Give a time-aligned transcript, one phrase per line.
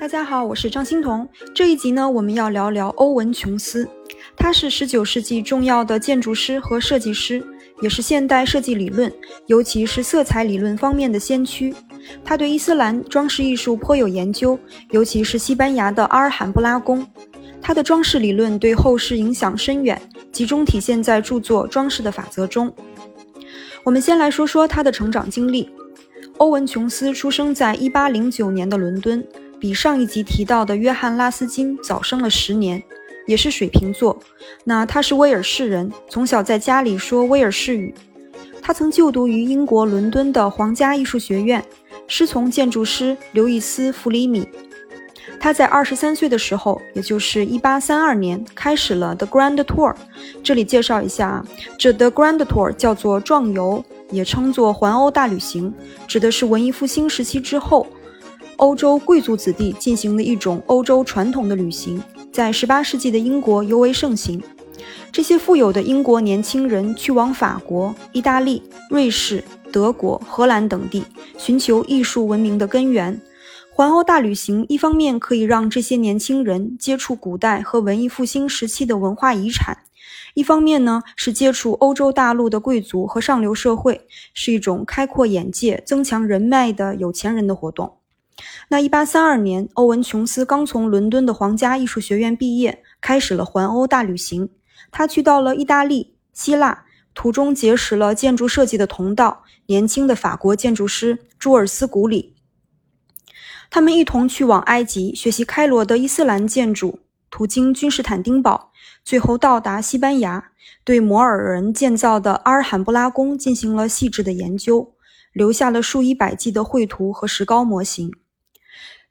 [0.00, 1.28] 大家好，我是张欣彤。
[1.54, 3.86] 这一集呢，我们要聊聊欧文·琼斯。
[4.34, 7.44] 他是19世纪重要的建筑师和设计师，
[7.82, 9.12] 也是现代设计理论，
[9.44, 11.74] 尤其是色彩理论方面的先驱。
[12.24, 14.58] 他对伊斯兰装饰艺术颇有研究，
[14.90, 17.06] 尤其是西班牙的阿尔罕布拉宫。
[17.60, 20.00] 他的装饰理论对后世影响深远，
[20.32, 22.72] 集中体现在著作《装饰的法则》中。
[23.84, 25.68] 我们先来说说他的成长经历。
[26.38, 29.22] 欧文·琼斯出生在1809年的伦敦。
[29.60, 32.82] 比上一集提到的约翰·拉斯金早生了十年，
[33.26, 34.18] 也是水瓶座。
[34.64, 37.94] 那他是威尔士人，从小在家里说威尔士语。
[38.62, 41.62] 他曾就读于英国伦敦的皇家艺术学院，
[42.06, 44.48] 师从建筑师刘易斯·弗里米。
[45.38, 49.94] 他在二十三岁的时候，也就是一八三二年，开始了 The Grand Tour。
[50.42, 51.46] 这里介绍一下啊，
[51.78, 55.74] 这 The Grand Tour 叫做壮游，也称作环欧大旅行，
[56.06, 57.86] 指的是文艺复兴时期之后。
[58.60, 64.42] 欧洲贵族子弟进行的一种欧洲传统的旅行，在18世纪的英国尤为盛行。
[65.10, 71.02] 这些富有的英国年轻人去往法国、意大利、瑞士、德国、荷兰等地，
[71.38, 73.18] 寻求艺术文明的根源。
[73.70, 79.78] 环欧大旅行一方面可以让这些年轻人接触古代和文艺复兴时期的文化遗产，
[80.34, 84.02] 一方面呢是接触欧洲大陆的贵族和上流社会，
[84.34, 87.94] 是一种开阔眼界、增强人脉的有钱人的活动。
[88.68, 94.48] 那一八三二年，欧文·琼斯刚从伦敦的皇家艺术学院毕业，开始了环欧大旅行。
[94.90, 102.36] 他去到了意大利、希腊，途中结识了建筑设计的同道——年轻的法国建筑师朱尔斯·古里。
[103.70, 108.72] 他们一同去往埃及，学习开罗的伊斯兰建筑，途经君士坦丁堡，
[109.04, 110.50] 最后到达西班牙，
[110.84, 114.94] 对摩尔人建造的阿尔罕布拉宫进行了细致的研究。
[115.32, 118.12] 留下了数以百计的绘图和石膏模型。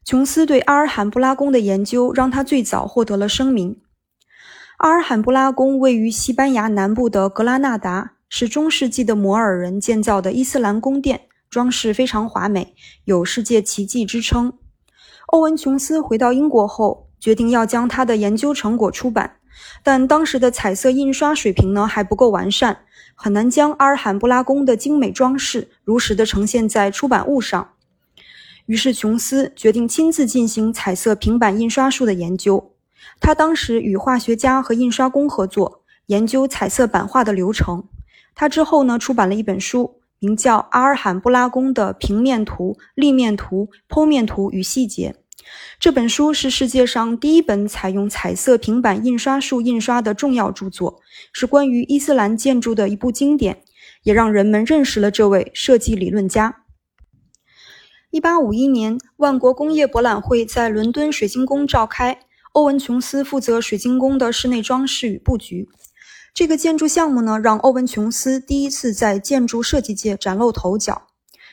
[0.09, 3.79] 琼斯对阿尔罕布拉宫的研究让他最早获得了声名。
[4.77, 14.53] 阿尔罕布拉宫位于西班牙南部的格拉纳达，是中世纪的摩尔人建造的伊斯兰宫殿，装饰非常华美，有“世界奇迹”之称。
[15.27, 19.35] 欧文·琼斯回到英国后，决定要将他的研究成果出版。
[19.83, 22.79] 但当时的彩色印刷水平呢还不够完善，
[23.13, 27.73] 很难将阿尔罕布拉宫的精美装饰如实的呈现在出版物上。
[28.69, 32.71] 于是琼斯决定亲自进行彩色平板印刷术的研究。
[33.19, 37.83] 他当时与化学家和印刷工合作，研究彩色版画的流程。
[38.35, 45.15] 他之后呢出版了一本书，名叫《阿尔罕布拉宫的平面图、立面图、剖面图与细节》。
[45.79, 51.01] 这本书是世界上第一本采用彩色平板印刷术印刷的重要著作，
[51.33, 53.63] 是关于伊斯兰建筑的一部经典，
[54.03, 56.58] 也让人们认识了这位设计理论家。
[58.11, 62.19] 一八五一年，万国工业博览会在伦敦水晶宫召开，
[62.53, 65.69] 欧文·琼斯负责水晶宫的室内装饰与布局。
[66.33, 71.03] 这个建筑项目呢，让欧文·琼斯第一次在建筑设计界崭露头角。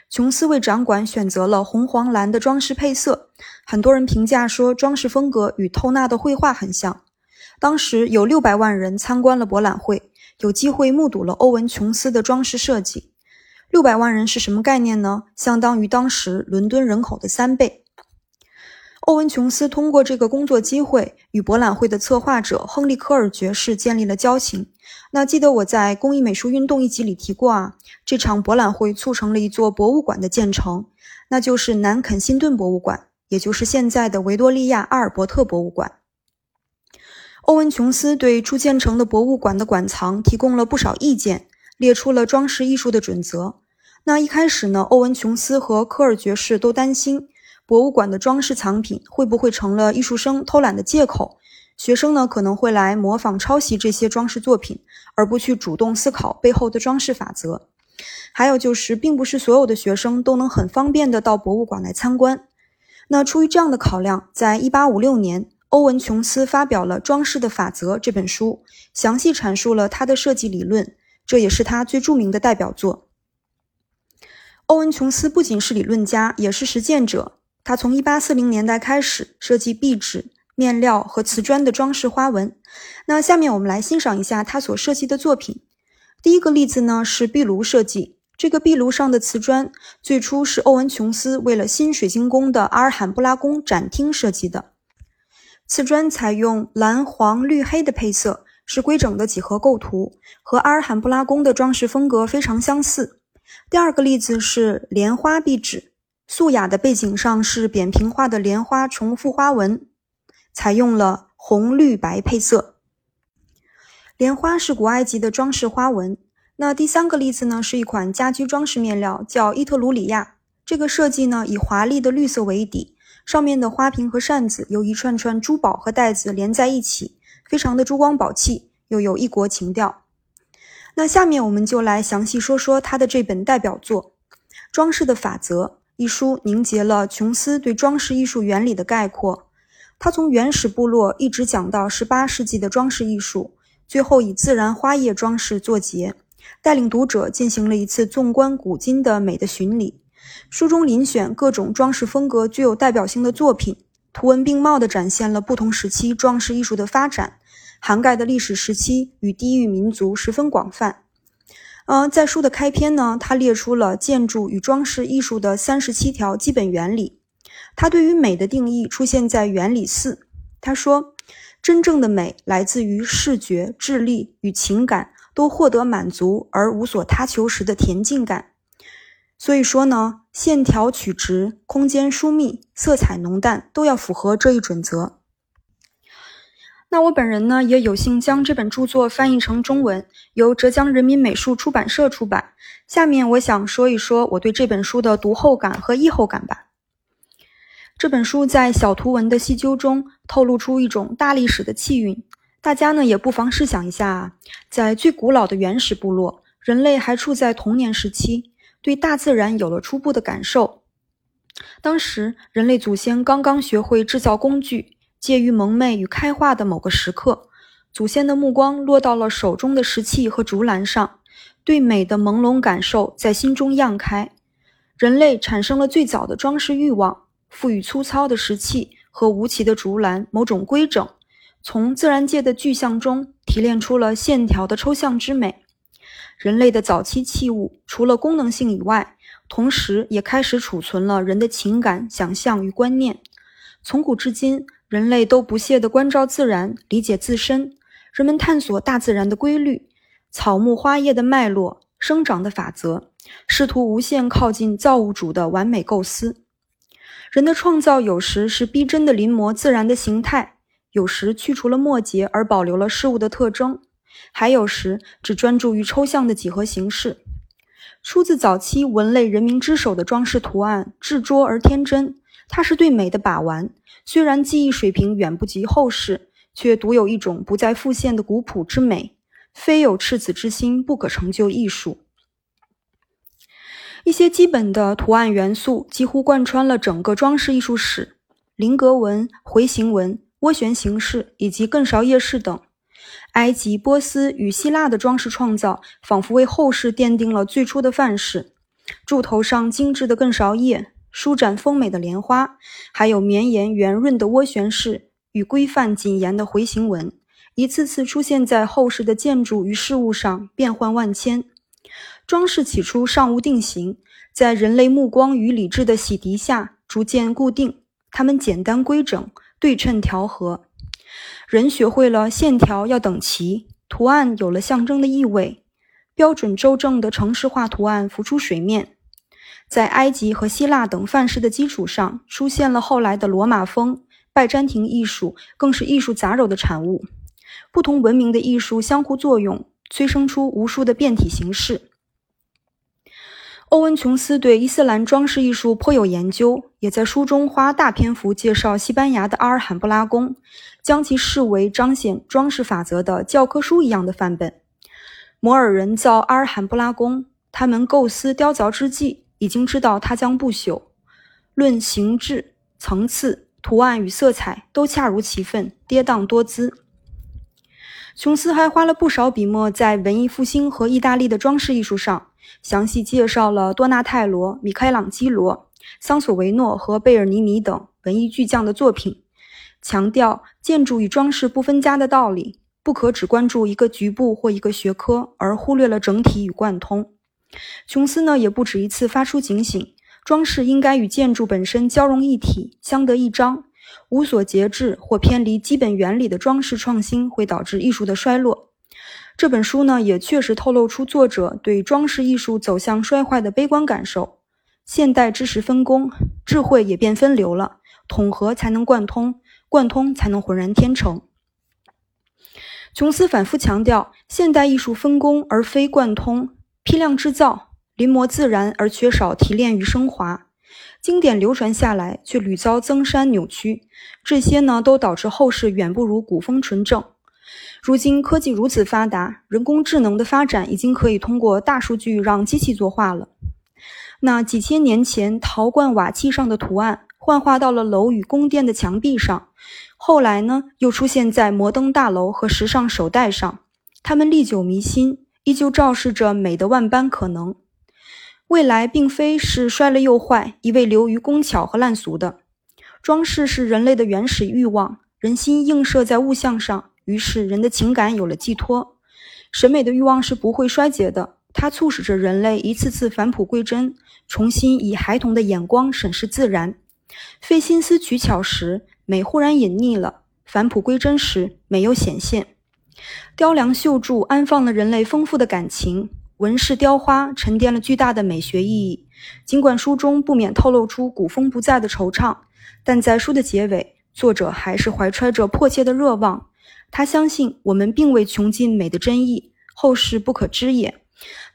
[0.09, 3.29] 琼斯为展馆选择了红、黄、蓝的装饰配色，
[3.67, 7.03] 很多人评价说装饰风格与透纳的绘画很像。
[7.61, 13.13] 当时有六百万人参观了博览会，有机会目睹了欧文·琼斯的装饰设计。
[13.77, 15.25] 六百万人是什么概念呢？
[15.37, 17.85] 相当于当时伦敦人口的三倍。
[19.01, 24.71] 欧文·琼斯通过这个工作机会与博览会的策划者亨利·科尔爵士建立了交情。
[25.11, 27.75] 那记得我在工艺美术运动一集里提过啊，
[28.07, 30.87] 这场博览会促成了一座博物馆的建成，
[31.29, 35.97] 那就是南肯辛顿博物馆，也就是现在的维多利亚阿尔伯特博物馆。
[37.43, 43.57] 欧文·琼斯对初建成的博物馆的馆藏提供了不少意见，列出了装饰艺术的准则。
[44.09, 47.27] 那一开始呢，欧文·琼斯和科尔爵士都担心。
[47.67, 51.39] 博物馆的装饰藏品会不会成了艺术生偷懒的借口？
[51.77, 54.79] 学生呢可能会来模仿抄袭这些装饰作品，
[55.17, 57.67] 而不去主动思考背后的装饰法则。
[58.33, 62.45] 还有就是，并不是所有的学生都能很方便的到博物馆来参观。
[63.09, 68.63] 那出于这样的考量，在一八五六年，欧文·琼斯发表了《装饰的法则》这本书，
[68.95, 70.95] 详细阐述了他的设计理论，
[71.27, 73.06] 这也是他最著名的代表作。
[74.67, 77.39] 欧文·琼斯不仅是理论家，也是实践者。
[77.63, 80.27] 他从1840年代开始设计壁纸、
[80.57, 82.57] 面料和瓷砖的装饰花纹。
[83.07, 85.63] 那下面我们来欣赏一下他所设计的作品。
[86.21, 88.19] 第一个例子呢是壁炉设计。
[88.37, 89.71] 这个壁炉上的瓷砖
[90.03, 94.73] 最初是欧文·琼斯为了新水晶宫的阿尔罕布拉宫展厅设计的。
[95.69, 103.21] 瓷砖采用蓝、黄、绿、黑的配色，是规整的几何构图，和阿尔罕布拉宫的装饰风格非常相似。
[103.71, 105.93] 第二个例子是莲花壁纸。
[106.29, 109.87] 素雅的背景上是扁平化的莲花重复花纹，
[110.53, 112.81] 采用了红、绿、白配色。
[114.17, 116.17] 莲花是古埃及的装饰花纹。
[116.57, 120.37] 那第三个例子呢，是一款家居装饰面料，叫伊特鲁里亚。
[120.65, 130.06] 这个设计呢，以华丽的绿色为底，上面的花瓶和扇子由一串串珠宝和带子连在一起，非常的珠光宝气，又有异国情调。
[130.99, 134.03] 那下面我们就来详细说说他的这本代表作
[134.73, 135.65] 《装饰的法则》
[135.97, 139.49] 一书，凝结了琼斯对装饰艺术原理的概括。
[139.99, 143.55] 他从原始部落一直讲到十八世纪的装饰艺术，
[143.87, 146.15] 最后以自然花叶装饰作结。
[146.63, 150.01] 带领读者进行了一次纵观古今的美的巡礼。
[150.49, 153.77] 书中遴选各种装饰风格具有代表性的作品，
[154.15, 157.35] 图文并茂地展现了不同时期装饰艺术的发展，
[157.81, 161.03] 涵盖的历史时期与地域民族十分广泛。
[161.87, 167.21] 嗯，在书的开篇呢，他列出了建筑与装饰艺术的三十七条基本原理。
[167.75, 170.27] 他对于美的定义出现在原理四。
[170.61, 171.15] 他说
[171.63, 178.53] ：“真正的美来自于视觉、智力与情感。”都获得满足而无所他求时的恬静感。
[179.37, 185.19] 所以说呢，线条曲直、空间疏密、色彩浓淡都要符合这一准则。
[186.89, 192.53] 那我本人呢，也有幸将这本著作翻译成中文，由浙江人民美术出版社出版。
[192.87, 196.67] 下面我想说一说我对这本书的读后感和译后感吧。
[197.99, 202.25] 这本书在小图文的细究中，透露出一种大历史的气韵。
[202.61, 204.33] 大家呢也不妨试想一下啊，
[204.71, 210.83] 在最古老的原始部落，人类还处在童年时期，对大自然有了初步的感受。
[211.81, 214.96] 当时人类祖先刚刚学会制造工具，
[215.27, 217.49] 介于蒙昧与开化的某个时刻，
[217.93, 221.19] 祖先的目光落到了手中的石器和竹篮上，
[221.65, 224.31] 对美的朦胧感受在心中漾开。
[224.97, 231.09] 人类产生了最早的装饰欲望，赋予粗糙的石器和无奇的竹篮某种规整。
[231.61, 235.65] 从自然界的具象中提炼出了线条的抽象之美。
[236.39, 239.17] 人类的早期器物除了功能性以外，
[239.49, 243.19] 同时也开始储存了人的情感、想象与观念。
[243.83, 247.73] 从古至今，人类都不懈地关照自然，理解自身。
[248.13, 249.89] 人们探索大自然的规律、
[250.31, 253.11] 草木花叶的脉络、生长的法则，
[253.49, 256.37] 试图无限靠近造物主的完美构思。
[257.33, 260.55] 人的创造有时是逼真的临摹自然的形态。
[260.93, 263.81] 有时去除了末节而保留了事物的特征，
[264.33, 267.19] 还有时只专注于抽象的几何形式。
[268.03, 272.21] 出自早期文类人民之手的装饰图案，执拙而天真。
[272.49, 273.69] 它是对美的把玩，
[274.07, 279.15] 虽然技艺水平远不及后世，却独有一种不再复现的古朴之美。
[279.53, 281.99] 非有赤子之心，不可成就艺术。
[284.05, 288.17] 一些基本的图案元素几乎贯穿了整个装饰艺术史：
[288.55, 290.19] 菱格纹、回形纹。
[290.41, 292.61] 涡旋形式以及更勺叶式等，
[293.33, 298.53] 埃及、波斯与希腊的装饰创造仿佛为后世奠定了最初的范式。
[299.07, 302.59] 柱头上精致的更勺叶，舒展丰美的莲花，
[302.93, 307.11] 还有绵延圆润的涡旋式与规范谨严的回形纹，
[307.55, 311.43] 一次次出现在后世的建筑与事物上，变幻万千。
[312.27, 313.97] 装饰起初尚无定型，
[314.35, 317.79] 在人类目光与理智的洗涤下，逐渐固定。
[318.11, 319.31] 它们简单规整。
[319.59, 320.67] 对称调和，
[321.49, 325.65] 人学会了线条要等齐，图案有了象征的意味，
[326.15, 328.96] 标准周正的城市化图案浮出水面。
[329.69, 337.05] 在埃及和希腊等范式的基础上，出现了后来的罗马风、拜占庭艺术，更是艺术杂糅的产物。
[337.73, 341.91] 不同文明的艺术相互作用，催生出无数的变体形式。
[343.69, 350.37] 欧文·琼斯对伊斯兰装饰艺术颇有研究，也在书中花大篇幅介绍西班牙的阿尔罕布拉宫，
[350.83, 354.55] 将其视为彰显装饰法则的教科书一样的范本。
[355.41, 360.83] 摩尔人造阿尔罕布拉宫，他们构思雕凿之际，已经知道它将不朽。
[361.55, 366.73] 论形制、层次、图案与色彩，都恰如其分，跌宕多姿。
[368.15, 372.29] 琼斯还花了不少笔墨在文艺复兴和意大利的装饰艺术上。
[372.63, 375.69] 详细介绍了多纳泰罗、米开朗基罗、
[376.01, 379.25] 桑索维诺和贝尔尼尼等文艺巨匠的作品，
[379.83, 387.16] 强调建筑与装饰不分家的道理，不可只关注一个局部或一个学科，而忽略了整体与贯通。
[387.87, 393.65] 琼斯呢，也不止一次发出警醒：装饰应该与建筑本身交融一体，相得益彰。
[394.09, 398.73] 无所节制或偏离基本原理的装饰创新，会导致艺术的衰落。
[399.37, 404.41] 这本书呢，也确实透露出作者对装饰艺术走向衰坏的悲观感受。
[404.85, 406.11] 现代知识分工，
[406.45, 407.79] 智慧也变分流了。
[408.09, 411.23] 统合才能贯通，贯通才能浑然天成。
[412.95, 416.56] 琼斯反复强调，现代艺术分工而非贯通，
[416.87, 420.47] 批量制造，临摹自然而缺少提炼与升华。
[421.03, 423.83] 经典流传下来，却屡遭增删扭曲，
[424.23, 427.03] 这些呢，都导致后世远不如古风纯正。
[427.83, 433.31] 如今科技如此发达，人工智能的发展已经可以通过大数据让机器作画了。
[434.21, 439.49] 那几千年前陶罐瓦器上的图案，幻化到了楼与宫殿的墙壁上，
[439.97, 443.59] 后来呢，又出现在摩登大楼和时尚手袋上。
[444.05, 447.55] 它们历久弥新，依旧昭示着美的万般可能。
[448.49, 452.41] 未来并非是衰了又坏，一味流于工巧和烂俗的。
[453.01, 458.97] 装饰是人类的原始欲望，人心映射在物象上，于是人的情感有了寄托。
[459.53, 461.37] 审美的欲望是不会衰竭的。
[461.53, 463.95] 它促使着人类一次次返璞归真，
[464.27, 466.75] 重新以孩童的眼光审视自然。
[467.41, 472.56] 费心思取巧时，美忽然隐匿了；返璞归真时，美又显现。
[473.37, 479.07] 雕梁绣柱安放了人类丰富的感情，纹饰雕花沉淀了巨大的美学意义。
[479.45, 482.37] 尽管书中不免透露出古风不再的惆怅，
[482.85, 486.49] 但在书的结尾，作者还是怀揣着迫切的热望。
[486.91, 491.03] 他相信我们并未穷尽美的真意，后世不可知也。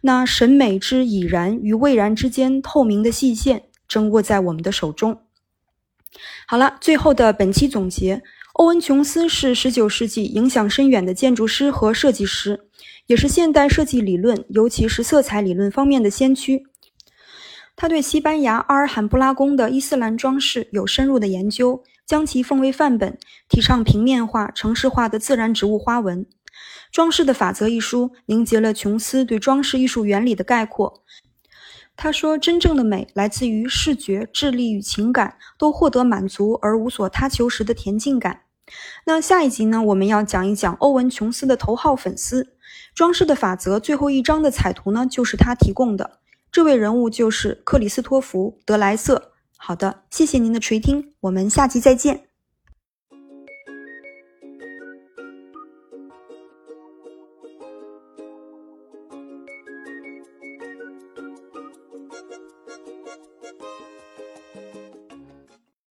[0.02, 5.22] 那审美之已然与未然之间透明的细线，正握在我们的手中。
[6.48, 8.24] 好了，最后的本期总结：
[8.62, 12.68] 欧文·琼斯是19世纪影响深远的建筑师和设计师，
[13.08, 16.68] 也是现代设计理论，尤其是色彩理论方面的先驱。
[17.76, 23.18] 他对西班牙阿尔罕布拉宫的伊斯兰装饰有深入的研究，将其奉为范本，
[23.50, 26.24] 提倡平面化、城市化的自然植物花纹。
[26.92, 31.02] 《装饰的法则》一书凝结了琼斯对装饰艺术原理的概括。
[31.98, 38.42] 他说：“真正的美来自于视觉、智力与情感都获得满足而无所他求时的恬静感。”
[39.06, 39.82] 那下一集呢？
[39.82, 42.44] 我们要讲一讲欧文·琼斯的头号粉丝。
[42.94, 46.20] 《装饰的法则》最后一章的彩图呢，就是他提供的。
[46.52, 49.32] 这位人物就是克里斯托弗·德莱瑟。
[49.58, 52.31] 好的，谢谢您的垂听，我们下集再见。